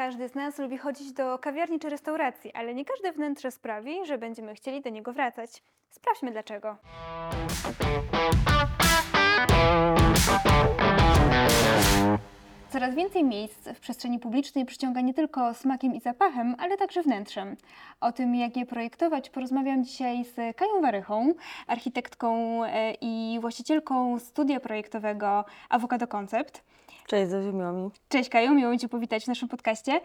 [0.00, 4.18] Każdy z nas lubi chodzić do kawiarni czy restauracji, ale nie każde wnętrze sprawi, że
[4.18, 5.62] będziemy chcieli do niego wracać.
[5.90, 6.76] Sprawdźmy dlaczego.
[12.72, 17.56] Coraz więcej miejsc w przestrzeni publicznej przyciąga nie tylko smakiem i zapachem, ale także wnętrzem.
[18.00, 21.34] O tym, jak je projektować, porozmawiam dzisiaj z Kają Warychą,
[21.66, 26.62] architektką e, i właścicielką studia projektowego Avocado Concept.
[27.10, 27.90] Cześć, Zosia, miło mi.
[28.08, 30.00] Cześć Kaju, miło mi Cię powitać w naszym podcaście.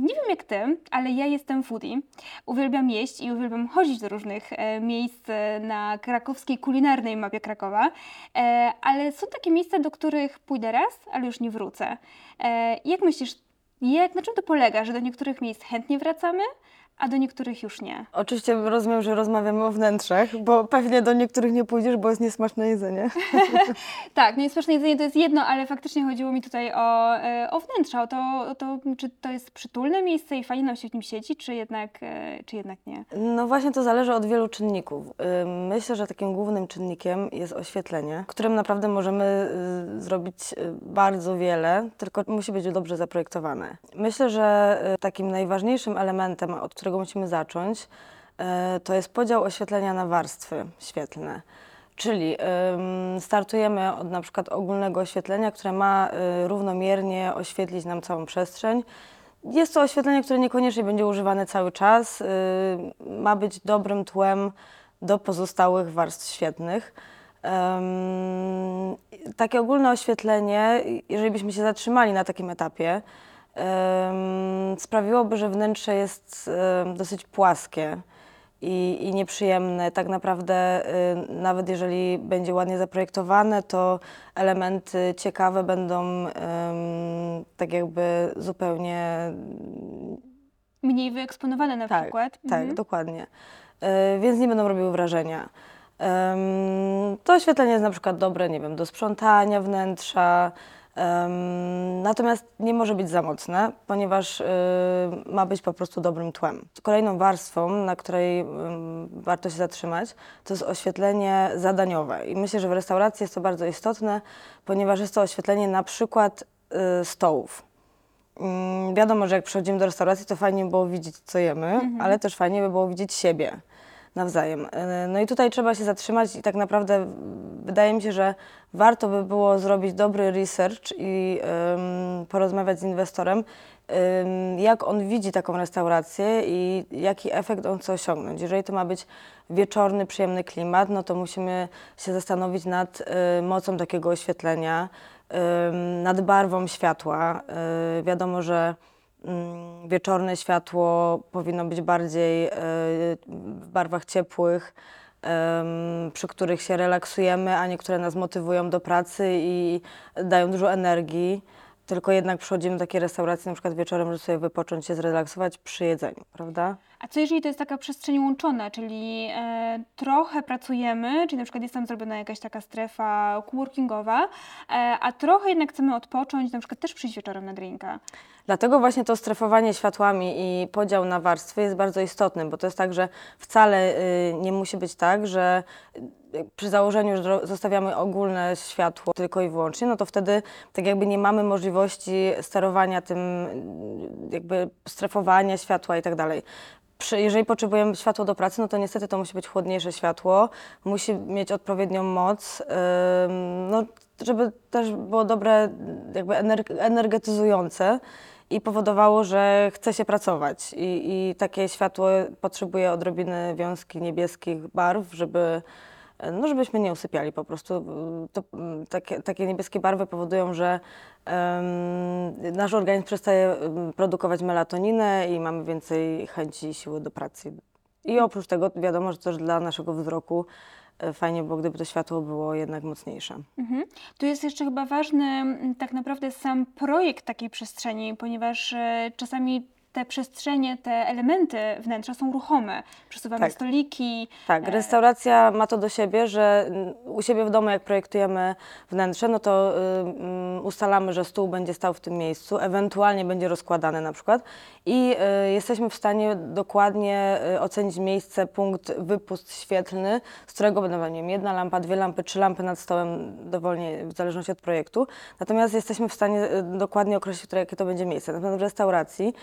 [0.00, 2.00] Nie wiem jak Ty, ale ja jestem foodie.
[2.46, 7.90] Uwielbiam jeść i uwielbiam chodzić do różnych e, miejsc e, na krakowskiej kulinarnej mapie Krakowa,
[8.36, 11.96] e, ale są takie miejsca, do których pójdę raz, ale już nie wrócę.
[12.40, 13.34] E, jak myślisz,
[13.80, 16.42] jak, na czym to polega, że do niektórych miejsc chętnie wracamy,
[16.98, 18.06] a do niektórych już nie?
[18.12, 22.68] Oczywiście rozumiem, że rozmawiamy o wnętrzach, bo pewnie do niektórych nie pójdziesz, bo jest niesmaczne
[22.68, 23.10] jedzenie.
[24.14, 27.48] Tak, no i smaczne jedzenie to jest jedno, ale faktycznie chodziło mi tutaj o, e,
[27.50, 30.88] o wnętrza, o to, o to, czy to jest przytulne miejsce i fajnie nam się
[30.88, 33.04] w nim siedzi, czy jednak, e, czy jednak nie.
[33.16, 35.06] No właśnie to zależy od wielu czynników.
[35.42, 39.50] Ym, Myślę, że takim głównym czynnikiem jest oświetlenie, którym naprawdę możemy
[39.98, 43.76] y, zrobić y, bardzo wiele, tylko musi być dobrze zaprojektowane.
[43.94, 47.88] Myślę, że y, takim najważniejszym elementem, od którego musimy zacząć,
[48.76, 51.42] y, to jest podział oświetlenia na warstwy świetlne.
[51.96, 52.36] Czyli
[53.20, 56.08] startujemy od na przykład ogólnego oświetlenia, które ma
[56.44, 58.84] y, równomiernie oświetlić nam całą przestrzeń.
[59.44, 62.20] Jest to oświetlenie, które niekoniecznie będzie używane cały czas.
[62.20, 62.26] y,
[63.06, 64.52] Ma być dobrym tłem
[65.02, 66.94] do pozostałych warstw świetnych.
[67.42, 68.96] Em,
[69.36, 73.02] Takie ogólne oświetlenie, jeżeli byśmy się zatrzymali na takim etapie,
[74.78, 76.50] sprawiłoby, że wnętrze jest
[76.94, 77.96] dosyć płaskie
[78.62, 79.90] i, i nieprzyjemne.
[79.90, 80.82] Tak naprawdę,
[81.30, 84.00] y, nawet jeżeli będzie ładnie zaprojektowane, to
[84.34, 86.26] elementy ciekawe będą
[87.56, 89.32] tak jakby zupełnie
[90.82, 92.32] Mniej wyeksponowane na tak, przykład.
[92.32, 92.74] tak, Mhm.
[92.74, 93.26] dokładnie.
[94.16, 95.48] Y, więc nie będą robiły wrażenia.
[97.24, 100.52] To oświetlenie jest na przykład dobre, nie wiem, do sprzątania wnętrza,
[102.02, 104.44] natomiast nie może być za mocne, ponieważ y,
[105.26, 106.68] ma być po prostu dobrym tłem.
[106.82, 110.14] Kolejną warstwą, na której ym, warto się zatrzymać,
[110.44, 112.26] to jest oświetlenie zadaniowe.
[112.26, 114.20] I myślę, że w restauracji jest to bardzo istotne,
[114.64, 116.44] ponieważ jest to oświetlenie na przykład
[117.00, 117.62] y, stołów.
[118.40, 122.18] Mm, Wiadomo, że jak przychodzimy do restauracji, to fajnie by było widzieć, co jemy, ale
[122.18, 123.60] też fajnie by było widzieć siebie
[124.16, 124.64] nawzajem.
[124.64, 124.68] Y,
[125.08, 127.06] No i tutaj trzeba się zatrzymać i tak naprawdę
[127.64, 128.34] wydaje mi się, że
[128.74, 131.40] warto by było zrobić dobry research i
[132.28, 133.44] porozmawiać z inwestorem,
[134.58, 138.40] jak on widzi taką restaurację i jaki efekt on chce osiągnąć.
[138.40, 139.06] Jeżeli to ma być
[139.50, 143.02] wieczorny, przyjemny klimat, no to musimy się zastanowić nad
[143.38, 144.88] y, mocą takiego oświetlenia,
[146.02, 147.40] nad barwą światła.
[147.98, 148.74] Y, Wiadomo, że
[149.88, 152.50] wieczorne światło powinno być bardziej y,
[153.26, 154.74] w barwach ciepłych,
[156.12, 159.80] przy których się relaksujemy, a niektóre nas motywują do pracy i
[160.24, 161.42] dają dużo energii.
[161.86, 165.84] Tylko jednak przychodzimy do takiej restauracji na przykład wieczorem, żeby sobie wypocząć się, zrelaksować przy
[165.84, 166.76] jedzeniu, prawda?
[166.98, 171.62] A co jeżeli to jest taka przestrzeń łączona, czyli e, trochę pracujemy, czyli na przykład
[171.62, 174.28] jest tam zrobiona jakaś taka strefa coworkingowa, e,
[175.00, 177.98] a trochę jednak chcemy odpocząć, na przykład też przyjść wieczorem na drinka.
[178.46, 182.78] Dlatego właśnie to strefowanie światłami i podział na warstwy jest bardzo istotny, bo to jest
[182.78, 183.08] tak, że
[183.38, 185.62] wcale y, nie musi być tak, że
[186.34, 190.42] y, przy założeniu, że zostawiamy ogólne światło tylko i wyłącznie, no to wtedy
[190.72, 196.42] tak jakby nie mamy możliwości sterowania tym, y, jakby strefowania światła i tak dalej.
[197.12, 200.48] Jeżeli potrzebujemy światło do pracy, no to niestety to musi być chłodniejsze światło,
[200.84, 202.62] musi mieć odpowiednią moc,
[203.70, 203.84] no,
[204.24, 205.68] żeby też było dobre,
[206.14, 208.00] jakby ener- energetyzujące
[208.50, 210.72] i powodowało, że chce się pracować.
[210.72, 212.08] I, I takie światło
[212.40, 215.62] potrzebuje odrobiny wiązki niebieskich barw, żeby,
[216.32, 217.84] no, żebyśmy nie usypiali po prostu.
[218.32, 218.42] To,
[218.88, 220.80] takie, takie niebieskie barwy powodują, że
[221.24, 223.56] em, nasz organizm przestaje
[223.96, 227.52] produkować melatoninę i mamy więcej chęci i siły do pracy.
[228.04, 230.46] I oprócz tego wiadomo, że też dla naszego wzroku
[231.12, 233.36] fajnie było, gdyby to światło było jednak mocniejsze.
[233.58, 233.84] Mhm.
[234.18, 239.66] Tu jest jeszcze chyba ważny m, tak naprawdę sam projekt takiej przestrzeni, ponieważ e, czasami
[239.96, 242.82] te przestrzenie, te elementy wnętrza są ruchome.
[243.08, 243.52] Przesuwamy Tak.
[243.52, 244.28] stoliki.
[244.46, 246.70] Tak, e, restauracja ma to do siebie, że
[247.04, 248.54] u siebie w domu, jak projektujemy
[248.90, 253.48] wnętrze, no to y, mm, ustalamy, że stół będzie stał w tym miejscu, ewentualnie będzie
[253.48, 254.42] rozkładany na przykład
[254.86, 255.16] i
[255.48, 261.20] y, jesteśmy w stanie dokładnie y, ocenić miejsce, punkt, wypust świetlny, z którego będą, nie
[261.20, 265.06] wiem, jedna lampa, dwie lampy, trzy lampy nad stołem, dowolnie, w zależności od projektu.
[265.40, 268.32] Natomiast jesteśmy w stanie y, dokładnie określić, które, jakie to będzie miejsce.
[268.32, 269.34] Natomiast w restauracji,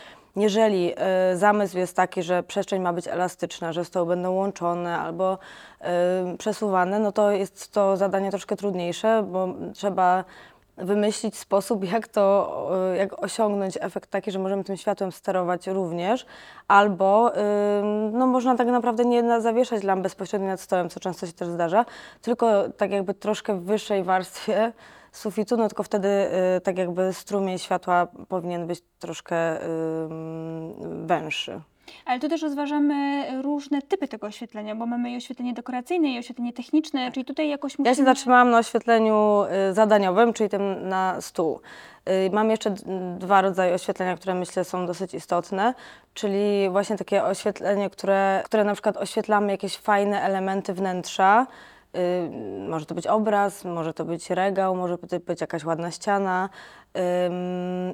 [0.44, 0.94] jeżeli
[1.34, 5.38] y, zamysł jest taki, że przestrzeń ma być elastyczna, że stoły będą łączone albo
[6.34, 10.24] y, przesuwane, no to jest to zadanie troszkę trudniejsze, bo trzeba
[10.78, 16.25] wymyślić sposób, jak to, y, jak osiągnąć efekt taki, że możemy tym światłem sterować również,
[16.68, 17.31] albo
[18.12, 21.86] no można tak naprawdę nie zawieszać lamp bezpośrednio nad stołem, co często się też zdarza,
[22.22, 24.72] tylko tak jakby troszkę w wyższej warstwie
[25.18, 26.07] sufitu, no tylko wtedy
[26.57, 29.60] y, tak jakby strumień światła powinien być troszkę
[31.06, 31.62] węższy.
[32.06, 36.54] Ale tu też rozważamy różne typy tego oświetlenia, bo mamy i oświetlenie dekoracyjne, i oświetlenie
[36.54, 37.89] techniczne, czyli tutaj jakoś musimy...
[37.89, 41.59] Ja się zatrzymałam na oświetleniu y, zadaniowym, czyli tym na stół.
[42.09, 42.75] Y, Mam jeszcze
[43.18, 45.74] dwa rodzaje oświetlenia, które myślę są dosyć istotne,
[46.13, 51.48] czyli właśnie takie oświetlenie, które, które na przykład oświetlamy jakieś fajne elementy wnętrza.
[52.69, 56.50] Może to być obraz, może to być regał, może to być jakaś ładna ściana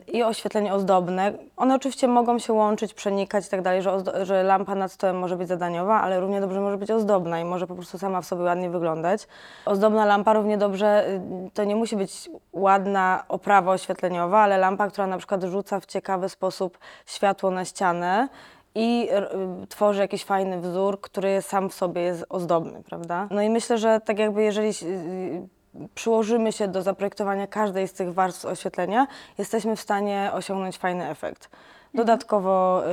[0.08, 1.34] i oświetlenie ozdobne.
[1.58, 5.36] One oczywiście mogą się łączyć, przenikać i tak dalej, że, że lampa nad stołem może
[5.36, 8.44] być zadaniowa, ale równie dobrze może być ozdobna i może po prostu sama w sobie
[8.44, 9.28] ładnie wyglądać.
[9.66, 11.08] Ozdobna lampa równie dobrze,
[11.48, 15.86] y, to nie musi być ładna oprawa oświetleniowa, ale lampa, która na przykład rzuca w
[15.86, 18.28] ciekawy sposób światło na ścianę
[18.76, 19.10] i
[19.64, 23.28] y, tworzy jakiś fajny wzór, który sam w sobie jest ozdobny, prawda?
[23.32, 28.14] No i myślę, że tak jakby jeżeli y, przyłożymy się do zaprojektowania każdej z tych
[28.14, 29.08] warstw oświetlenia,
[29.38, 31.50] jesteśmy w stanie osiągnąć fajny efekt.
[31.94, 32.84] Dodatkowo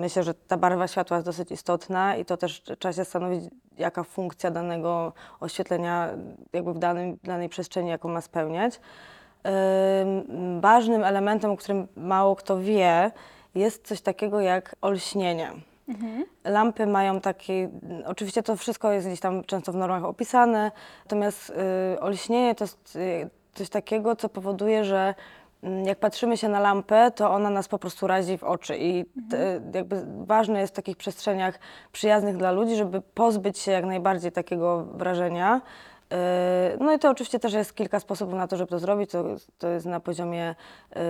[0.00, 3.44] myślę, że ta barwa światła jest dosyć istotna i to też trzeba się zastanowić,
[3.78, 6.08] jaka funkcja danego oświetlenia
[6.52, 8.80] jakby w danym, danej przestrzeni, jaką ma spełniać.
[10.00, 13.10] Ym, Ważnym elementem, o którym mało kto wie,
[13.58, 15.52] jest coś takiego jak olśnienie.
[16.44, 17.68] Lampy mają taki,
[18.06, 20.70] oczywiście to wszystko jest gdzieś tam często w normach opisane,
[21.04, 21.52] natomiast
[21.94, 25.14] y, olśnienie to jest y, coś takiego, co powoduje, że
[25.62, 29.04] mm, jak patrzymy się na lampę, to ona nas po prostu razi w oczy i
[29.30, 31.58] te, jakby ważne jest w takich przestrzeniach
[31.92, 35.60] przyjaznych dla ludzi, żeby pozbyć się jak najbardziej takiego wrażenia.
[36.10, 39.10] Yy, No i to oczywiście też jest kilka sposobów na to, żeby to zrobić.
[39.10, 39.24] To,
[39.58, 40.54] to jest na poziomie
[40.96, 41.02] yy,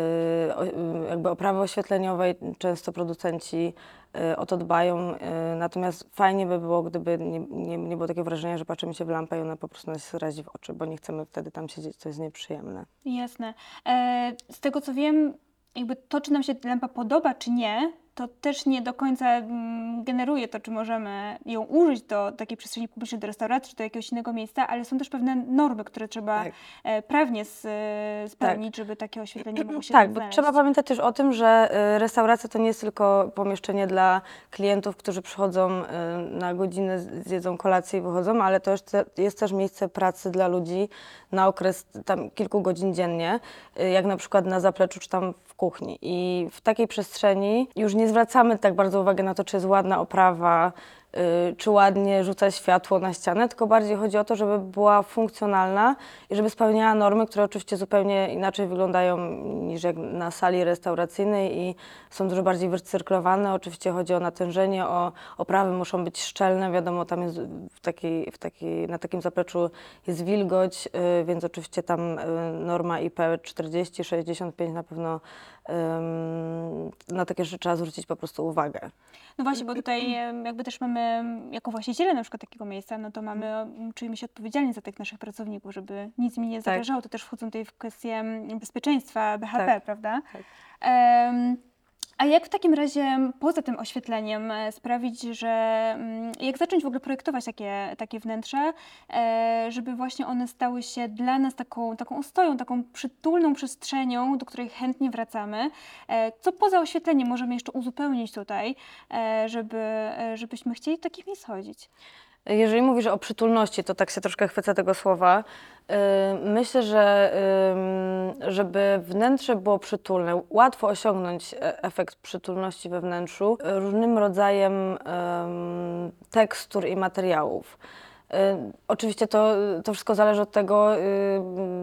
[1.00, 2.34] yy, jakby oprawy oświetleniowej.
[2.58, 3.74] Często producenci
[4.36, 5.14] o to dbają.
[5.56, 9.08] Natomiast fajnie by było, gdyby nie, nie, nie było takiego wrażenia, że patrzymy się w
[9.08, 11.96] lampę i ona po prostu nas razi w oczy, bo nie chcemy wtedy tam siedzieć,
[11.96, 12.86] co jest nieprzyjemne.
[13.04, 13.54] Jasne.
[13.86, 15.34] E, z tego co wiem,
[15.74, 20.04] jakby to, czy nam się lampa podoba, czy nie, to też nie do końca mm,
[20.04, 24.12] generuje to, czy możemy ją użyć do takiej przestrzeni publicznej, do restauracji, czy do jakiegoś
[24.12, 26.52] innego miejsca, ale są też pewne normy, które trzeba Tak.
[26.84, 30.36] e, prawnie e, spełnić, żeby takie oświetlenie mogło się Tak, bo znaleźć.
[30.36, 31.68] trzeba pamiętać też o tym, że
[31.98, 34.20] restauracja to nie jest tylko pomieszczenie dla
[34.50, 35.82] klientów, którzy przychodzą
[36.30, 40.88] na godzinę, zjedzą kolację i wychodzą, ale to jest, jest też miejsce pracy dla ludzi
[41.32, 43.40] na okres tam kilku godzin dziennie,
[43.80, 45.98] y, jak na przykład na zapleczu czy tam w kuchni.
[46.02, 50.00] I w takiej przestrzeni już nie zwracamy tak bardzo uwagi na to, czy jest ładna
[50.00, 50.72] oprawa,
[51.56, 55.96] czy ładnie rzuca światło na ścianę, tylko bardziej chodzi o to, żeby była funkcjonalna
[56.30, 61.74] i żeby spełniała normy, które oczywiście zupełnie inaczej wyglądają niż jak na sali restauracyjnej i
[62.10, 63.54] są dużo bardziej wycyrklowane.
[63.54, 67.40] Oczywiście chodzi o natężenie, o oprawy muszą być szczelne, wiadomo, tam jest
[67.70, 67.80] w
[68.32, 69.70] w na takim zapleczu
[70.06, 70.88] jest wilgoć,
[71.20, 75.20] y, więc oczywiście tam y, norma IP40, 65 na pewno
[77.08, 78.90] na takie rzeczy trzeba zwrócić po prostu uwagę.
[79.38, 80.10] No właśnie, bo tutaj
[80.44, 81.00] jakby też mamy,
[81.50, 84.98] jako właściciele na przykład takiego miejsca, no to mamy, em, czujemy się odpowiedzialni za tych
[84.98, 87.02] naszych pracowników, żeby nic mi nie zagrażało.
[87.02, 88.24] To też wchodzą tutaj w kwestię
[88.60, 89.84] bezpieczeństwa BHP, Tak.
[89.84, 90.22] prawda?
[90.32, 90.42] Tak.
[90.80, 91.56] Em,
[92.18, 96.86] a jak w takim razie poza tym oświetleniem e, sprawić, że mm, jak zacząć w
[96.86, 98.72] ogóle projektować takie, takie wnętrza,
[99.10, 104.46] e, żeby właśnie one stały się dla nas taką, taką ostoją, taką przytulną przestrzenią, do
[104.46, 105.70] której chętnie wracamy.
[106.08, 108.76] E, Co poza oświetleniem możemy jeszcze uzupełnić tutaj,
[109.46, 111.90] żeby, żebyśmy chcieli takich miejsc chodzić?
[112.48, 115.44] Jeżeli mówisz o przytulności, to tak się troszkę chwycę tego słowa.
[116.44, 117.32] Myślę, że
[118.48, 124.98] żeby wnętrze było przytulne, łatwo osiągnąć e- efekt przytulności we wnętrzu różnym rodzajem
[126.30, 127.78] tekstur i materiałów.
[128.88, 129.54] Oczywiście to,
[129.84, 131.40] to wszystko zależy od tego, y,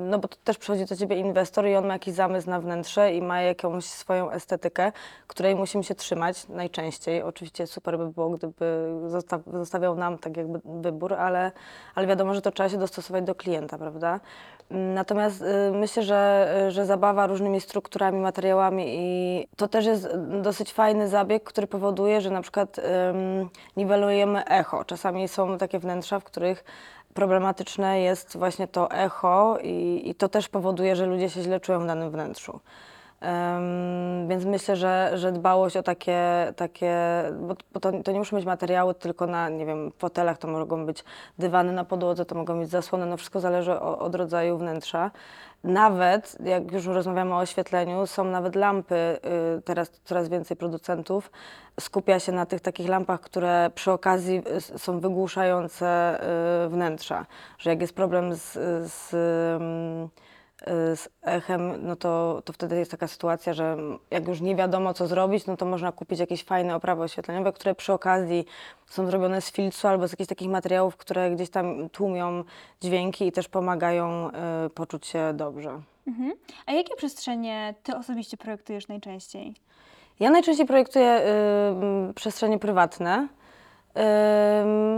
[0.09, 3.13] no bo to też przychodzi do ciebie inwestor i on ma jakiś zamysł na wnętrze
[3.13, 4.91] i ma jakąś swoją estetykę,
[5.27, 7.21] której musimy się trzymać najczęściej.
[7.21, 11.51] Oczywiście super by było, gdyby zosta- zostawiał nam tak jakby wybór, ale,
[11.95, 14.19] ale wiadomo, że to trzeba się dostosować do klienta, prawda?
[14.69, 20.07] Natomiast y, myślę, że, że zabawa różnymi strukturami, materiałami i to też jest
[20.41, 24.85] dosyć fajny zabieg, który powoduje, że na przykład ym, niwelujemy echo.
[24.85, 26.63] Czasami są takie wnętrza, w których
[27.13, 31.79] problematyczne jest właśnie to echo i, i to też powoduje, że ludzie się źle czują
[31.79, 32.59] w danym wnętrzu.
[33.21, 36.95] Em, więc myślę, że, że dbałość o takie, takie
[37.39, 40.85] bo, bo to, to nie muszą być materiały tylko na, nie wiem, fotelach, to mogą
[40.85, 41.03] być
[41.39, 45.11] dywany na podłodze, to mogą być zasłony, no wszystko zależy o, od rodzaju wnętrza.
[45.63, 49.19] Nawet, jak już rozmawiamy o oświetleniu, są nawet lampy,
[49.57, 51.31] y, teraz coraz więcej producentów
[51.79, 54.43] skupia się na tych takich lampach, które przy okazji
[54.75, 56.19] y, są wygłuszające
[56.65, 57.25] y, wnętrza,
[57.57, 58.53] że jak jest problem z,
[58.91, 59.15] z
[60.95, 63.77] z echem, no to, to wtedy jest taka sytuacja, że
[64.11, 67.75] jak już nie wiadomo co zrobić, no to można kupić jakieś fajne oprawy oświetleniowe, które
[67.75, 68.45] przy okazji
[68.87, 72.43] są zrobione z filcu albo z jakichś takich materiałów, które gdzieś tam tłumią
[72.81, 74.29] dźwięki i też pomagają
[74.65, 75.81] y, poczuć się dobrze.
[76.07, 76.33] Mhm.
[76.65, 79.53] A jakie przestrzenie ty osobiście projektujesz najczęściej?
[80.19, 81.21] Ja najczęściej projektuję
[82.09, 83.27] y, przestrzenie prywatne.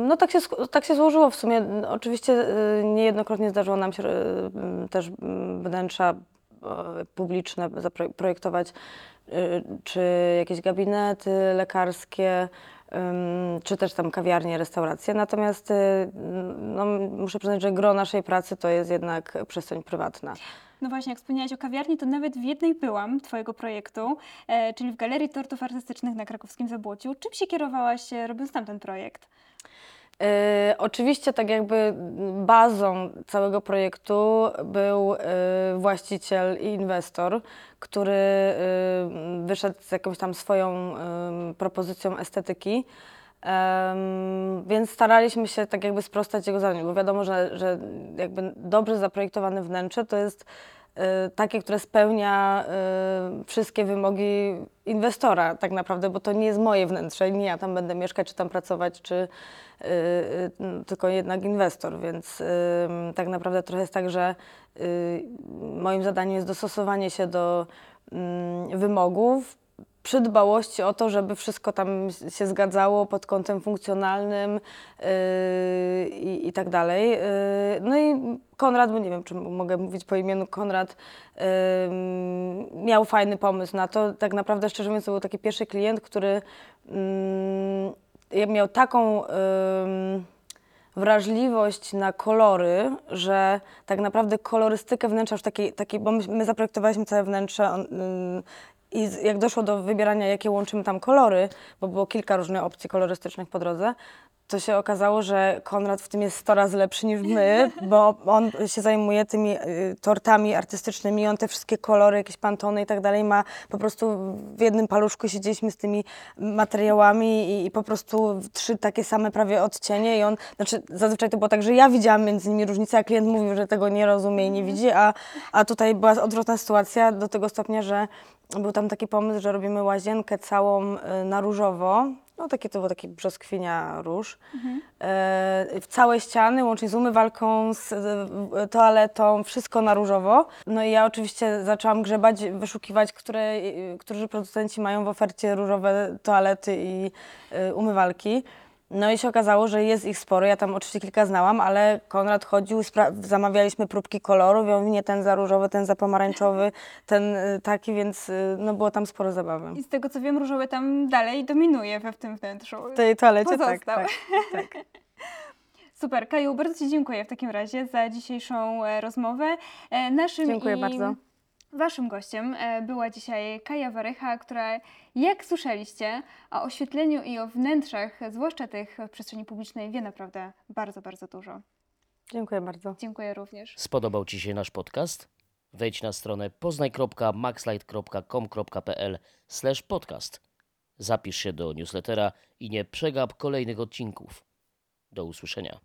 [0.07, 0.39] No tak się,
[0.71, 1.65] tak się złożyło w sumie.
[1.87, 2.33] Oczywiście
[2.79, 5.11] y, niejednokrotnie zdarzyło nam się m, też
[5.59, 8.73] wnętrza e, publiczne zapro- projektować,
[9.29, 9.33] y,
[9.83, 10.01] czy
[10.37, 12.49] jakieś gabinety lekarskie,
[13.63, 15.13] czy też tam kawiarnie, restauracje.
[15.13, 15.73] Natomiast
[16.57, 20.33] no, muszę przyznać, że gro naszej pracy to jest jednak przestrzeń prywatna.
[20.81, 24.17] No właśnie, jak wspomniałaś o kawiarni, to nawet w jednej byłam Twojego projektu,
[24.47, 27.15] e, czyli w Galerii Tortów Artystycznych na krakowskim Zabłociu.
[27.15, 29.27] Czym się kierowałaś, e, robiąc tamten projekt?
[30.21, 31.93] E, oczywiście tak jakby
[32.45, 35.17] bazą całego projektu był e,
[35.77, 37.41] właściciel i inwestor,
[37.79, 38.55] który e,
[39.45, 42.85] wyszedł z jakąś tam swoją em, propozycją estetyki.
[44.67, 47.79] Więc staraliśmy się tak jakby sprostać jego zadaniu, bo wiadomo, że, że
[48.17, 50.45] jakby dobrze zaprojektowane wnętrze to jest
[50.95, 56.87] e, takie, które spełnia e, wszystkie wymogi inwestora tak naprawdę, bo to nie jest moje
[56.87, 60.51] wnętrze, nie ja tam będę mieszkać, czy tam pracować, czy y, y,
[60.85, 62.45] tylko jednak inwestor, więc y,
[63.15, 64.35] tak naprawdę trochę jest tak, że
[64.79, 65.23] y,
[65.59, 67.67] moim zadaniem jest dostosowanie się do
[68.75, 69.57] wymogów,
[70.07, 76.53] przy dbałości o to, żeby wszystko tam się zgadzało pod kątem funkcjonalnym yy, i, i
[76.53, 77.09] tak dalej.
[77.09, 77.17] Yy,
[77.81, 80.95] no i Konrad, bo nie wiem, czy mogę mówić po imieniu, Konrad
[81.35, 81.43] yy,
[82.73, 84.13] miał fajny pomysł na to.
[84.13, 86.41] Tak naprawdę, szczerze mówiąc, to był taki pierwszy klient, który
[88.31, 89.21] yy, miał taką...
[89.21, 90.37] Yy,
[90.97, 97.05] wrażliwość na kolory, że tak naprawdę kolorystykę wnętrza już takiej, takiej bo my, my zaprojektowaliśmy
[97.05, 98.43] całe wnętrze on, ym,
[98.97, 101.49] i jak doszło do wybierania, jakie łączymy tam kolory,
[101.81, 103.93] bo było kilka różnych opcji kolorystycznych po drodze,
[104.47, 108.51] to się okazało, że Konrad w tym jest 100 razy lepszy niż my, bo on
[108.67, 113.23] się zajmuje tymi y, tortami artystycznymi, on te wszystkie kolory, jakieś pantony i tak dalej
[113.23, 114.17] ma po prostu
[114.55, 116.03] w jednym paluszku siedzieliśmy z tymi
[116.37, 121.37] materiałami i, i po prostu trzy takie same prawie odcienie i on, znaczy zazwyczaj to
[121.37, 124.47] było tak, że ja widziałam między nimi różnicę, a klient mówił, że tego nie rozumie
[124.47, 125.13] i nie widzi, a,
[125.51, 128.07] a tutaj była odwrotna sytuacja do tego stopnia, że
[128.49, 132.89] był tam taki pomysł, że robimy łazienkę całą y, na różowo, no takie to było
[132.89, 134.37] takie brzoskwinia róż.
[134.99, 140.47] E, w całe ściany, łącznie z umywalką, z e, toaletą, wszystko na różowo.
[140.67, 143.53] No i ja oczywiście zaczęłam grzebać, wyszukiwać, które,
[143.99, 147.11] którzy producenci mają w ofercie różowe toalety i
[147.51, 148.43] e, umywalki.
[148.91, 150.45] No i się okazało, że jest ich sporo.
[150.45, 152.81] Ja tam oczywiście kilka znałam, ale Konrad chodził,
[153.21, 156.71] zamawialiśmy próbki kolorów i on nie ten za różowy, ten za pomarańczowy,
[157.05, 159.79] ten y, taki, więc y, no było tam sporo zabawy.
[159.79, 162.77] I z tego co wiem, różowy tam dalej dominuje we w tym wnętrzu.
[162.93, 163.95] W tej toalecie tak, Pozostał.
[163.95, 164.07] tak,
[164.51, 164.83] tak.
[166.01, 169.57] Super, Kaju, bardzo Ci dziękuję w takim razie za dzisiejszą e, rozmowę.
[169.89, 171.26] E, Naszym Dziękuję i bardzo.
[171.73, 174.79] Waszym gościem e, była dzisiaj Kaja Warycha, która,
[175.15, 181.01] jak słyszeliście, o oświetleniu i o wnętrzach, zwłaszcza tych w przestrzeni publicznej, wie naprawdę bardzo,
[181.01, 181.61] bardzo dużo.
[182.31, 182.95] Dziękuję bardzo.
[182.99, 183.73] Dziękuję również.
[183.77, 185.29] Spodobał Ci się nasz podcast?
[185.73, 189.19] Wejdź na stronę poznaj.maxlight.com.pl
[189.87, 190.41] podcast.
[190.97, 194.43] Zapisz się do newslettera i nie przegap kolejnych odcinków.
[195.11, 195.79] Do usłyszenia.